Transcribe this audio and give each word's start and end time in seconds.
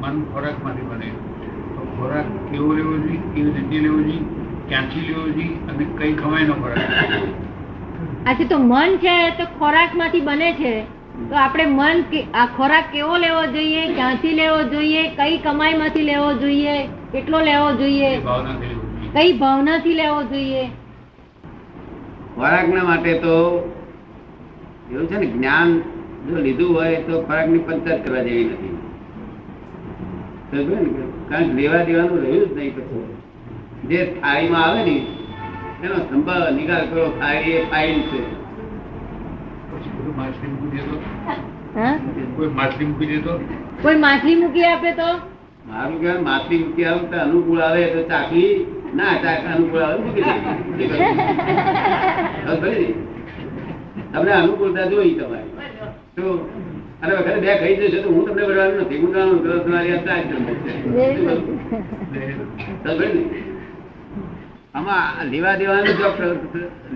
મન 0.00 0.14
ખોરાકમાંથી 0.28 0.86
બને 0.86 1.08
તો 1.74 1.80
ખોરાક 1.92 2.28
કેવો 2.46 2.70
લેવો 2.74 2.92
જોઈએ 2.98 3.18
કેવી 3.28 3.54
રીતે 3.56 3.78
લેવો 3.80 3.98
જોઈએ 4.00 4.22
ક્યાંથી 4.66 5.04
લેવો 5.06 5.24
જોઈએ 5.30 5.48
અને 5.68 5.84
કઈ 5.96 6.12
કમાઈનો 6.16 6.54
ખોરાક. 6.56 6.84
આજે 8.26 8.44
તો 8.46 8.56
મન 8.62 8.90
છે 8.98 9.14
તો 9.34 9.44
ખોરાકમાંથી 9.54 10.22
બને 10.22 10.48
છે. 10.54 10.72
તો 11.28 11.34
આપણે 11.36 11.66
મન 11.72 11.98
આ 12.34 12.46
ખોરાક 12.50 12.86
કેવો 12.90 13.14
લેવો 13.18 13.42
જોઈએ 13.48 13.82
ક્યાંથી 13.90 14.34
લેવો 14.34 14.58
જોઈએ 14.70 15.02
કઈ 15.16 15.36
કમાઈમાંથી 15.40 16.04
લેવો 16.04 16.28
જોઈએ 16.36 16.76
કેટલો 17.12 17.38
લેવો 17.42 17.68
જોઈએ. 17.74 18.10
કઈ 19.14 19.32
ભાવનાથી 19.34 19.94
લેવો 19.94 20.20
જોઈએ. 20.26 20.64
ખોરાકના 22.32 22.84
માટે 22.84 23.12
તો 23.20 23.34
એવું 24.88 25.06
છે 25.08 25.16
ને 25.16 25.26
જ્ઞાન 25.28 25.68
જો 26.24 26.36
લીધું 26.40 26.72
હોય 26.74 26.98
તો 27.02 27.14
ખોરાકની 27.22 27.64
પંચાયત 27.64 28.00
કરવા 28.02 28.24
જેવી 28.24 28.46
નથી? 28.50 28.72
કારણ 30.50 31.48
કે 31.48 31.54
લેવા 31.58 31.82
દેવાનું 31.84 32.20
રહ્યું 32.24 32.48
જ 32.48 32.56
નહીં 32.56 32.72
પછી. 32.76 33.04
જે 33.88 33.98
થાળીમાં 34.16 34.64
આવે 34.64 34.80
ને 34.88 34.96
એનો 35.84 35.96
સંભાવ 36.08 36.42
નિકાલ 36.56 36.84
કરો 36.90 37.04
થાળી 37.18 37.56
એ 37.56 37.62
ફાઇલ 37.70 37.98
છે. 38.10 38.20
માછલી 40.16 40.50
મૂકી 42.86 43.20
કોઈ 43.82 43.98
માછલી 43.98 44.36
મૂકી 44.36 44.64
આપે 44.64 44.90
તો? 44.92 45.08
મારું 45.68 45.96
કહેવાય 46.00 46.22
માછલી 46.22 46.60
મૂકી 46.64 46.86
આવે 46.86 47.04
તો 47.10 47.16
અનુકૂળ 47.20 47.62
આવે 47.62 47.82
તો 47.94 48.00
ચાખી. 48.10 48.52
ના 48.94 49.14
ચાક 49.22 49.40
અનુકૂળ 49.54 49.82
આવે 49.82 49.98
મૂકી 50.04 50.24
દે? 50.24 50.32
તમને 54.12 54.32
અનુકૂળતા 54.32 54.86
જોઈ 54.86 55.14
તમારી. 55.14 55.52
તો 56.16 56.24
અને 57.02 57.12
વખતે 57.16 57.38
બે 57.44 57.50
ખાઈ 57.60 57.76
જશો 57.80 57.98
તો 58.04 58.08
હું 58.14 58.22
તમને 58.26 58.42
વડવાનું 58.48 58.78
નથી. 58.82 59.00
હું 59.02 59.10
જાણું 59.14 59.38
તમારી 59.64 59.94
આ 59.96 60.02
ચાર? 60.06 60.22
આમાં 64.74 65.30
લેવા 65.32 65.56
દેવાની 65.60 65.94
જો 66.00 66.08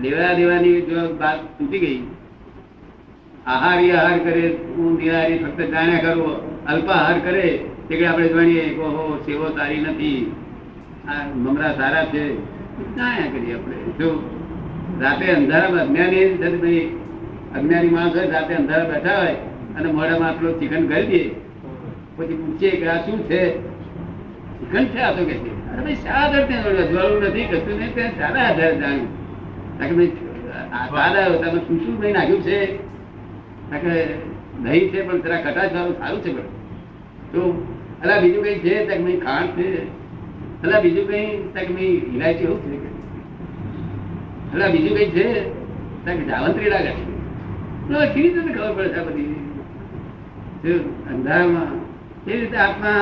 લેવા 0.03 0.33
દેવાની 0.39 0.77
જો 0.89 0.99
વાત 1.21 1.39
તૂટી 1.57 1.81
ગઈ. 1.83 1.99
આહારી 3.53 3.91
આહાર 3.91 4.19
કરે 4.25 4.43
હું 4.75 4.91
નિરાહારી 4.99 5.39
ફક્ત 5.43 5.59
જાણ્યા 5.73 6.03
કરું 6.05 6.33
અલ્પાહાર 6.73 7.17
કરે 7.25 7.45
તે 7.87 7.93
કે 7.99 8.03
આપણે 8.11 8.27
જાણીએ 8.35 8.63
ઓહો 8.85 9.03
સેવો 9.25 9.47
સારી 9.57 9.81
નથી. 9.87 10.21
આ 11.09 11.23
મમરા 11.43 11.73
સારા 11.81 12.05
છે. 12.13 12.23
જાણ્યા 12.97 13.33
કરીએ 13.33 13.53
આપણે. 13.57 13.77
જો 13.99 14.09
રાતે 15.01 15.25
અંધારામાં 15.37 15.83
અજ્ઞાની 15.85 16.25
અજ્ઞાની 17.57 17.93
માણસ 17.97 18.15
હોય 18.15 18.27
રાતે 18.35 18.53
અંધારા 18.61 18.89
બેઠા 18.93 19.19
હોય 19.21 19.35
અને 19.77 19.87
મોઢામાં 19.91 20.29
આટલો 20.29 20.49
ચિકન 20.59 20.87
કરી 20.91 21.07
દે. 21.11 21.21
પછી 22.17 22.37
પૂછીએ 22.41 22.71
કે 22.81 22.87
આ 22.93 22.99
શું 23.05 23.19
છે? 23.29 23.41
ચિકન 24.59 24.85
છે 24.93 24.99
આ 25.07 25.13
તો 25.17 25.21
કે 25.29 25.35
અરે 25.71 25.81
ભાઈ 25.83 25.99
શા 26.03 26.17
આધાર 26.23 26.43
ત્યાં 26.49 26.81
અજવાળું 26.83 27.23
નથી 27.29 27.47
કશું 27.51 27.75
નહીં 27.79 27.93
ત્યાં 27.95 28.13
સારા 28.19 28.45
આધાર 28.49 28.73
જાણ્યું. 28.81 29.09
કારણ 29.79 29.97
કે 29.99 30.05
સારા 30.93 31.27
તમે 31.41 31.59
શું 31.67 31.77
શું 31.83 31.95
નહીં 32.01 32.15
નાખ્યું 32.17 32.43
છે. 32.47 32.59
કારણ 33.69 33.83
કે 33.85 33.95
દહીં 34.63 34.85
છે 34.91 34.99
પણ 35.07 35.19
જરા 35.23 35.41
કટાશ 35.45 35.73
વાળું 35.75 35.97
સારું 36.01 36.21
છે 36.25 36.31
પણ 36.35 36.47
તો 37.31 37.41
અલા 38.03 38.19
બીજું 38.23 38.43
કઈ 38.45 38.59
છે? 38.65 38.73
તક 38.87 38.99
નહીં 39.05 39.19
ખાંડ 39.25 39.49
છે. 39.57 39.67
અલા 40.63 40.79
બીજું 40.85 41.05
કઈ? 41.09 41.27
તક 41.55 41.67
નહીં 41.75 41.95
ઇલાયચી 42.13 42.47
એવું 42.47 42.59
છે 42.63 42.77
અલા 44.53 44.69
બીજું 44.73 44.93
કઈ 44.97 45.09
છે? 45.15 45.27
તક 46.05 46.17
જાવંત્રી 46.29 46.71
લાગે 46.75 46.91
છે. 46.97 47.03
કેવી 48.13 48.29
રીતે 48.33 48.51
ખબર 48.55 48.71
પડે 48.77 48.89
છે 48.95 49.01
બધી? 49.07 49.35
અંધારામાં 51.11 51.73
એ 52.27 52.33
રીતે 52.33 52.57
આત્મા 52.57 53.01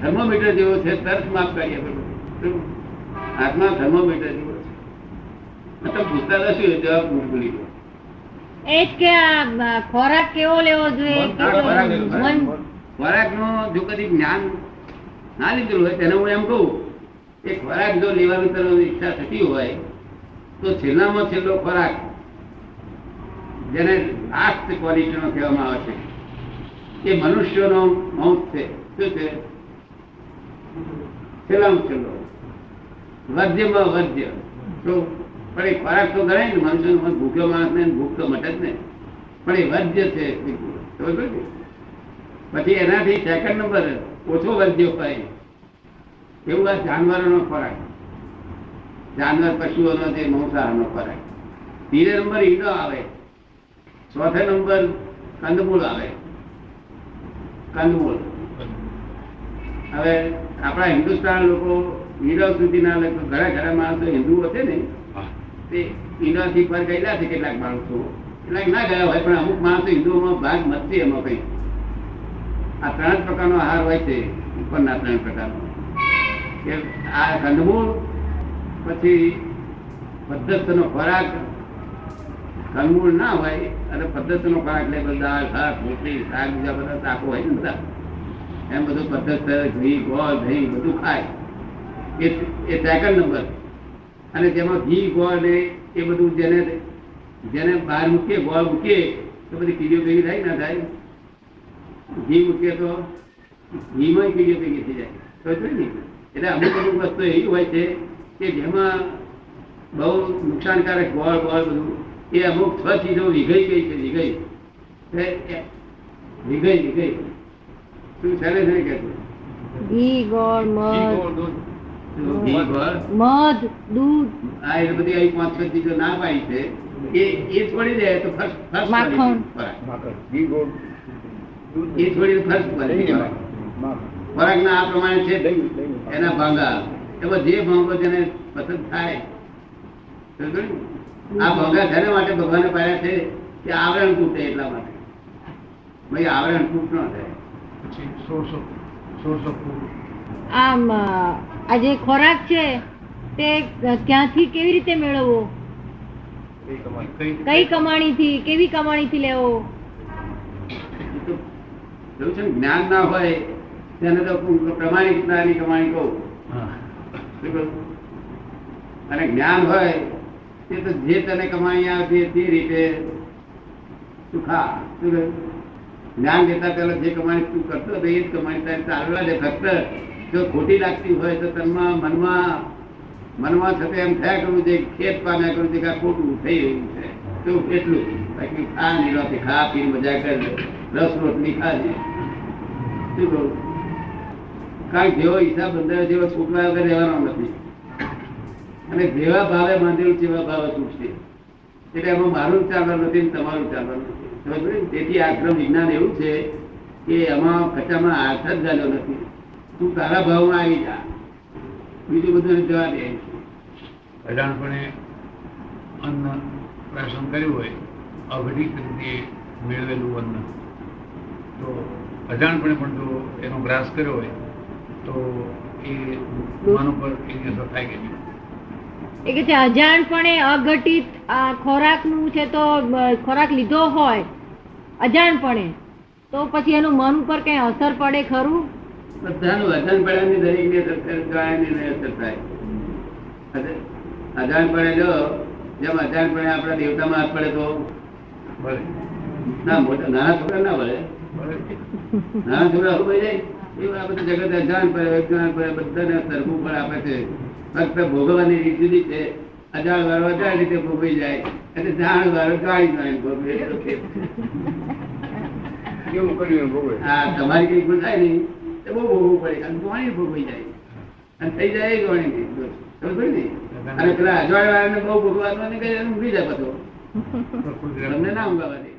થર્મોમીટર 0.00 0.50
જેવો 0.56 0.74
છે 0.84 0.92
તર્ક 1.04 1.24
માપ 1.34 1.50
કરીએ 1.56 1.78
આત્મા 3.38 3.70
થર્મોમીટર 3.78 4.28
જેવો 4.28 4.52
છે. 4.54 4.70
તમે 5.82 6.00
પૂછતા 6.10 6.52
શું 6.56 6.72
જવાબ 6.82 7.04
ભૂલી 7.30 7.52
ગયો. 7.54 7.66
એ 8.66 8.80
કે 8.98 9.14
ખોરાક 9.92 10.28
કેવો 10.34 10.56
લેવો 10.62 10.86
જોઈએ? 10.90 11.24
ખોરાક 12.98 13.30
જો 13.74 13.80
કદી 13.88 14.08
જ્ઞાન 14.08 14.42
ના 15.38 15.52
લીધેલું 15.56 15.84
હોય 15.84 15.96
તેને 15.98 16.14
હું 16.14 16.28
એમ 16.28 16.44
કહું 16.46 16.66
કે 17.44 17.50
ખોરાક 17.60 17.94
જો 18.02 18.08
લેવાની 18.12 18.52
કરવાની 18.54 18.86
ઈચ્છા 18.86 19.12
થતી 19.18 19.44
હોય 19.48 19.74
તો 20.60 20.68
છેલ્લામાં 20.80 21.26
છેલ્લો 21.30 21.54
ખોરાક 21.58 21.94
જેને 23.74 23.94
લાસ્ટ 24.30 24.68
ક્વોલિટીનો 24.80 25.28
કહેવામાં 25.34 25.68
આવે 25.68 25.80
છે. 25.86 25.92
એ 27.06 27.22
મનુષ્યનો 27.22 27.86
મૌત 28.14 28.46
છે. 28.54 28.66
શું 28.66 29.10
છે? 29.10 29.40
છેલ્લામાં 31.50 31.78
છેલ્લો. 31.78 32.28
વર્જ્યમાં 33.30 33.88
વર્જ્ય. 33.88 34.24
તો 34.84 35.24
પણ 35.54 35.66
એ 35.66 35.74
ખોરાક 35.74 36.16
તો 36.16 36.24
ગણાય 36.24 36.48
ને, 36.48 36.54
મનુષ્યનો 36.54 36.96
ભૂખ્યો 36.96 37.46
માણસ 37.46 37.70
ને 37.70 37.84
ભૂખ 37.84 38.20
તો 38.20 38.26
મટે 38.26 38.52
જ 38.52 38.60
ને. 38.60 38.76
પણ 39.44 39.56
એ 39.56 39.70
વર્જ્ય 39.70 40.02
છે? 40.02 40.42
પછી 42.52 42.72
એનાથી 42.72 43.16
સેકન્ડ 43.16 43.62
નંબર 43.62 43.82
ઓછો 44.28 44.52
વર્જ્ય 44.52 44.84
હોય 44.84 45.20
એવું 46.48 46.68
આ 46.68 46.72
જાનવરોનો 46.72 47.44
ખોરાક. 47.44 47.76
જાનવર 49.18 49.54
પશુઓનો 49.58 50.12
જે 50.12 50.28
માંસાહારનો 50.28 50.84
ખોરાક. 50.84 51.16
ત્રીજે 51.88 52.18
નંબર 52.18 52.42
ઈડો 52.42 52.68
આવે. 52.68 53.02
ચોથે 54.14 54.46
નંબર 54.46 54.86
કંદમૂળ 55.40 55.80
આવે. 55.80 56.21
કંદમૂળ 57.72 58.18
હવે 59.92 60.14
આપણા 60.62 60.86
હિન્દુસ્તાન 60.86 61.46
લોકો 61.46 61.72
ઈંડો 62.22 62.46
સુધીના 62.52 62.96
લોકો 62.96 63.20
ઘણા 63.30 63.50
ઘણા 63.50 63.74
માણસો 63.74 64.04
હિન્દુઓ 64.06 64.48
છે 64.48 64.62
ને. 64.62 64.76
તે 65.70 65.78
ઈંડાથી 66.22 66.64
પર 66.64 66.84
ગયેલા 66.84 67.16
છે 67.16 67.26
કેટલાક 67.26 67.58
માણસો. 67.58 67.96
કેટલાક 68.44 68.66
ના 68.66 68.84
ગયા 68.84 69.06
હોય 69.06 69.20
પણ 69.20 69.38
અમુક 69.38 69.60
માણસો 69.60 69.86
હિન્દુઓમાં 69.86 70.40
ભાગ 70.40 70.60
નથી 70.66 71.00
એમાં 71.00 71.24
કઈ. 71.24 71.40
આ 72.82 72.90
ત્રણ 72.90 73.24
પ્રકારનો 73.26 73.56
આહાર 73.56 73.84
હોય 73.84 73.98
છે 73.98 74.16
ઉપરના 74.60 74.98
ત્રણ 74.98 75.18
પ્રકારનો. 75.18 75.60
કે 76.64 76.74
આ 77.14 77.38
કંદમૂળ 77.38 77.88
પછી 78.84 79.24
પદ્ધતિનો 80.28 80.84
ખોરાક 80.84 81.28
કંદમૂળ 82.74 83.12
ના 83.12 83.30
હોય, 83.30 83.58
અને 83.92 84.06
પદ્ધતિનો 84.06 84.60
ખોરાક 84.60 84.82
એટલે 84.82 84.98
બધા 84.98 85.42
શાક, 85.52 85.88
રોટલી 85.88 86.18
શાક 86.18 86.50
બીજા 86.50 86.72
બધા 86.72 86.98
શાકો 86.98 87.26
હોય 87.26 87.42
ને 87.42 87.48
બધા. 87.48 87.74
એમ 88.72 88.84
બધું 88.84 89.10
પદ્ધત 89.10 89.70
ઘી, 89.80 89.98
ગોળ, 89.98 90.48
દહીં, 90.48 90.72
બધું 90.72 91.02
ખાય. 91.02 91.22
એ 92.20 92.28
એ 92.68 92.82
સેકન્ડ 92.82 93.18
નંબર 93.18 93.40
અને 94.34 94.50
જેમાં 94.50 94.78
ઘી, 94.78 95.10
ગોળ 95.10 95.40
ને 95.42 95.70
એ 95.96 96.02
બધું 96.02 96.36
જેને 96.36 96.80
જેને 97.52 97.76
બહાર 97.76 98.08
મૂકીએ, 98.08 98.36
ગોળ 98.36 98.62
મૂકીએ, 98.62 99.16
તો 99.50 99.58
બધી 99.58 99.72
કીડીઓ 99.72 100.00
ભેગી 100.00 100.22
થાય, 100.22 100.44
ના 100.44 100.56
થાય? 100.56 100.76
ઘી 102.28 102.44
મૂકીએ 102.46 102.70
તો 102.70 103.18
ઘીમાં 103.96 104.26
કીડીઓ 104.26 104.54
ભેગી 104.54 104.82
થઈ 104.82 104.94
જાય. 104.94 105.06
તો 105.44 105.50
ને. 105.76 105.86
એટલે 106.34 106.48
અમુક 106.48 106.76
અમુક 106.78 107.02
વસ્તુ 107.02 107.22
એવી 107.22 107.46
હોય 107.46 107.64
છે 107.64 107.86
કે 108.38 108.50
જેમાં 108.50 108.98
બહુ 109.96 110.42
નુકસાનકારક 110.48 111.10
ગોળ 111.12 111.38
ગોળ 111.38 111.64
બધું 111.64 112.11
એ 112.32 112.42
અમુક 112.42 112.72
છ 112.80 112.86
ચીજો 113.02 113.24
વિઘઈ 113.30 113.64
ગઈ 113.68 113.82
છે 113.88 113.94
વિઘઈ. 114.04 114.34
વિઘઈ 116.48 116.78
વિઘઈ. 116.86 117.14
તું 118.20 118.32
છે 118.40 118.48
ને 118.50 118.80
કે 118.82 118.94
ઘી 119.90 120.24
ગોળ 120.30 120.64
મધ. 120.64 121.36
દૂધ. 121.36 121.58
ઘી 122.44 122.64
ગોળ? 122.70 122.96
મધ 123.14 123.62
દૂધ. 123.94 124.30
આ 124.64 124.78
એ 124.78 124.92
બધી 124.92 125.14
આવી 125.14 125.28
પાંચ 125.28 125.52
છ 125.58 125.60
ચીજો 125.72 125.92
ના 125.96 126.14
પાડી 126.20 126.46
છે. 126.48 126.60
એ 127.20 127.22
એ 127.58 127.70
છોડી 127.70 127.94
દે 127.94 128.08
તો 128.22 128.28
ફર્સ્ટ 128.36 128.58
ફર્સ્ટ 128.72 128.90
માખણ. 128.90 129.36
ઘી, 130.32 130.46
ગોળ, 130.46 130.68
એ 131.96 132.04
છોડી 132.14 132.40
ફર્સ્ટ 132.46 132.68
ખોરાક. 132.76 134.62
ના 134.62 134.78
આ 134.80 134.88
પ્રમાણે 134.90 135.20
છે. 135.24 135.34
એના 136.12 136.32
ભાંગા. 136.38 136.76
એમાં 137.22 137.44
જે 137.44 137.54
ભાંગો 137.60 137.94
જેને 137.94 138.20
પસંદ 138.54 138.82
થાય? 138.90 139.20
આ 141.40 141.54
ભોગા 141.54 141.84
જેના 141.84 142.12
માટે 142.12 142.32
ભગવાને 142.34 142.68
પાડ્યા 142.68 142.98
છે 142.98 143.12
કે 143.64 143.70
આવરણ 143.72 144.14
તૂટે 144.14 144.40
એટલા 144.42 144.68
માટે. 144.70 144.92
ભાઈ 146.12 146.24
આવરણ 146.24 146.66
તૂટ 146.66 146.92
ન 146.92 146.96
થાય. 146.96 147.32
આમ 150.52 150.90
આ 150.90 151.76
જે 151.76 151.96
ખોરાક 151.96 152.38
છે 152.50 152.64
તે 153.36 153.48
ક્યાંથી 154.06 154.46
કેવી 154.46 154.72
રીતે 154.72 154.94
મેળવવો? 154.94 155.40
કઈ 156.66 156.76
કમાણી 156.76 157.64
કમાણીથી 157.64 158.38
કેવી 158.38 158.68
કમાણી 158.68 159.06
થી 159.06 159.18
લેવો? 159.18 159.64
એ 162.20 162.30
છે 162.32 162.42
ને 162.42 162.50
જ્ઞાન 162.50 162.82
ના 162.90 163.00
હોય 163.00 163.34
તેને 164.00 164.20
તો 164.20 164.34
પ્રમાણિક 164.78 165.18
કમાણી 165.26 165.92
કહું? 165.92 166.10
અને 169.10 169.28
જ્ઞાન 169.28 169.66
હોય 169.66 169.92
તે 170.72 170.82
તો 170.82 170.90
જે 171.06 171.16
તને 171.22 171.46
કમાણી 171.48 171.88
આવે 171.88 172.08
તે 172.10 172.28
તે 172.34 172.42
રીતે 172.48 172.82
તું 174.30 174.42
ખા 174.42 174.66
શું 174.92 175.10
કહ્યું? 175.10 175.32
જ્ઞાન 176.16 176.46
લેતા 176.46 176.70
પહેલા 176.70 177.00
જે 177.02 177.10
કમાણી 177.10 177.48
તું 177.48 177.62
કરતો 177.64 177.90
હતો 177.92 178.06
એ 178.08 178.14
જ 178.14 178.24
કમાણી 178.30 178.64
તારે 178.66 178.82
ચાલવા 178.84 179.24
દે 179.24 179.34
ફક્ત 179.36 179.66
જો 180.32 180.44
ખોટી 180.52 180.78
લાગતી 180.78 181.14
હોય 181.14 181.34
તો 181.36 181.48
તનમાં 181.50 181.94
મનમાં 182.02 182.52
મનમાં 183.38 183.74
છતાં 183.74 183.98
એમ 184.02 184.14
થયા 184.16 184.40
કરવું 184.40 184.62
છે 184.64 184.74
ખેત 184.96 185.16
પામ્યા 185.24 185.54
કરવું 185.54 185.72
છે 185.72 185.80
કે 185.80 185.88
આ 185.88 185.98
ખોટું 186.00 186.30
થઈ 186.42 186.58
રહ્યું 186.58 186.86
છે 186.94 187.04
તો 187.44 187.52
એટલું 187.70 188.04
બાકી 188.36 188.66
ખા 188.74 188.92
નિરાતે 188.98 189.36
ખા 189.46 189.64
પી 189.72 189.84
મજા 189.84 190.16
કર 190.22 190.40
રસ 190.96 191.12
રોટલી 191.22 191.54
ખાજે 191.54 191.90
શું 193.14 193.26
કહું 193.26 193.48
કારણ 194.92 195.12
કે 195.12 195.20
જેવો 195.20 195.36
હિસાબ 195.38 195.70
બંધાયો 195.74 196.08
જેવો 196.08 196.26
છૂટવા 196.26 196.66
વગર 196.66 196.84
રહેવાનો 196.84 197.18
નથી 197.26 197.52
અને 198.92 199.04
જેવા 199.06 199.44
ભાવે 199.44 199.74
બાંધેલું 199.76 200.18
તેવા 200.20 200.42
ભાવે 200.42 200.68
છૂટશે 200.68 201.08
એટલે 201.98 202.10
એમાં 202.10 202.32
મારું 202.32 202.62
ચાલવાનું 202.70 203.06
નથી 203.06 203.28
તમારું 203.28 203.72
ચાલવાનું 203.72 204.06
નથી. 204.08 204.86
તેથી 204.90 205.20
આશ્રમ 205.20 205.54
વિજ્ઞાન 205.56 205.90
એવું 205.90 206.12
છે 206.14 206.30
કે 207.06 207.16
એમાં 207.24 207.62
કચામાં 207.74 208.16
આર્થ 208.28 208.46
જ 208.46 208.58
ગાલ્યો 208.64 208.88
નથી. 208.88 209.26
તું 209.78 209.94
તારા 209.94 210.22
ભાવમાં 210.22 210.60
આવી 210.60 210.80
જા. 210.84 211.00
બીજું 212.10 212.34
બધું 212.34 212.68
જવા 212.68 212.88
દે. 212.90 213.04
અજાણપણે 214.28 214.82
અન્ન 216.02 216.24
પ્રાશન 216.92 217.24
કર્યું 217.30 217.54
હોય, 217.56 217.74
અવધિક 218.30 218.72
રીતે 218.76 219.12
મેળવેલું 219.68 220.18
અન્ન. 220.18 220.34
તો 221.60 221.68
અજાણપણે 222.30 222.74
પણ 222.74 222.90
જો 222.90 223.30
એનો 223.42 223.58
ગ્રાસ 223.58 223.88
કર્યો 223.96 224.12
હોય, 224.12 224.32
તો 225.04 225.14
એ 225.84 225.92
મન 226.66 226.88
ઉપર 226.88 227.10
એની 227.30 227.48
અસર 227.52 227.66
થાય 227.72 227.86
કે 227.86 227.96
નહીં? 227.96 228.21
એ 229.24 229.32
કે 229.32 229.44
છે 229.44 229.54
અજાણપણે 229.56 230.34
અઘટિત 230.44 231.06
ખોરાકનું 231.62 232.30
છે 232.30 232.46
તો 232.48 232.64
ખોરાક 233.24 233.50
લીધો 233.52 233.82
હોય 233.90 234.24
અજાણપણે 235.00 235.66
તો 236.32 236.46
પછી 236.48 236.74
એનું 236.74 236.96
મન 236.96 237.14
ઉપર 237.16 237.40
કઈ 237.42 237.58
અસર 237.60 237.92
પડે 237.94 238.22
ખરું? 238.24 238.62
બધાનું 239.22 239.72
અજાણપણાની 239.72 240.40
દરેકને 240.40 240.78
અસર 240.80 240.98
થાય 240.98 241.22
જાણ્યાની 241.26 241.70
નહીં 241.70 241.92
અસર 241.94 242.12
થાય. 242.12 242.38
અજ- 243.54 243.80
અજાણ 244.36 244.68
પડે 244.68 244.92
જો 244.96 245.10
જેમ 245.80 245.96
અજાણપણે 245.98 246.48
આપણા 246.48 246.76
દેવતામાં 246.76 247.20
હાથ 247.20 247.32
પડે 247.34 247.50
તો? 247.52 247.66
ના 249.66 249.80
મોટા 249.80 250.08
નાના 250.08 250.36
છોકરા 250.38 250.60
ના 250.60 250.76
પડે 250.76 250.96
ભલે. 251.36 251.56
નાના 252.46 252.70
છોકરા 252.70 252.96
શું 252.98 253.08
જાય 253.14 253.40
આ 253.72 254.06
બધું 254.06 254.26
જગત 254.26 254.52
અજાણ 254.54 254.92
પડે 254.92 255.10
અજ્ઞાન 255.16 255.52
પડે 255.52 255.70
બધાને 255.78 256.16
સરખું 256.28 256.58
પણ 256.64 256.76
આપે 256.76 256.96
છે. 257.00 257.14
ફક્ત 257.74 257.96
ભોગવવાની 258.06 258.62
રીત 258.64 258.76
જુદી 258.78 259.04
છે 259.04 259.20
અજાણ 259.72 260.02
વાળો 260.04 260.26
અજાણ 260.26 260.58
રીતે 260.58 260.76
ભોગવી 260.78 261.14
જાય 261.14 261.40
એટલે 261.76 261.92
જાણ 261.92 262.34
વાળો 262.34 262.56
જાણી 262.56 262.92
જાણી 262.96 263.20
ભોગવે 263.20 263.50
એટલો 263.54 263.76
કેવું 266.12 266.36
કર્યું 266.36 266.68
એમ 267.06 267.34
તમારી 267.36 267.66
કઈ 267.66 267.82
ભૂલ 267.82 268.00
થાય 268.00 268.18
નહીં. 268.18 268.40
તો 268.84 268.88
બહુ 268.94 269.00
ભોગવવું 269.02 269.40
પડે 269.42 269.64
અને 269.64 269.78
જોણી 269.78 270.10
ભોગવાઈ 270.10 270.44
જાય. 270.44 270.66
અને 271.40 271.50
થઈ 271.50 271.70
જાય 271.70 271.90
એ 271.90 272.00
જોણી 272.02 272.30
પડી 273.00 273.30
ને? 273.30 273.44
અને 273.98 274.12
પેલા 274.12 274.38
અજવાળ 274.38 274.68
વાળાને 274.68 275.00
બહુ 275.00 275.20
ભોગવાનું 275.20 275.64
અને 275.64 275.76
કઈ 275.78 275.94
ઊંઘી 276.02 276.30
જાય 276.30 276.48
બધો. 276.50 276.68
તમને 278.12 278.30
ના 278.32 278.46
ઊંઘાવા 278.48 278.82
દે. 278.84 278.91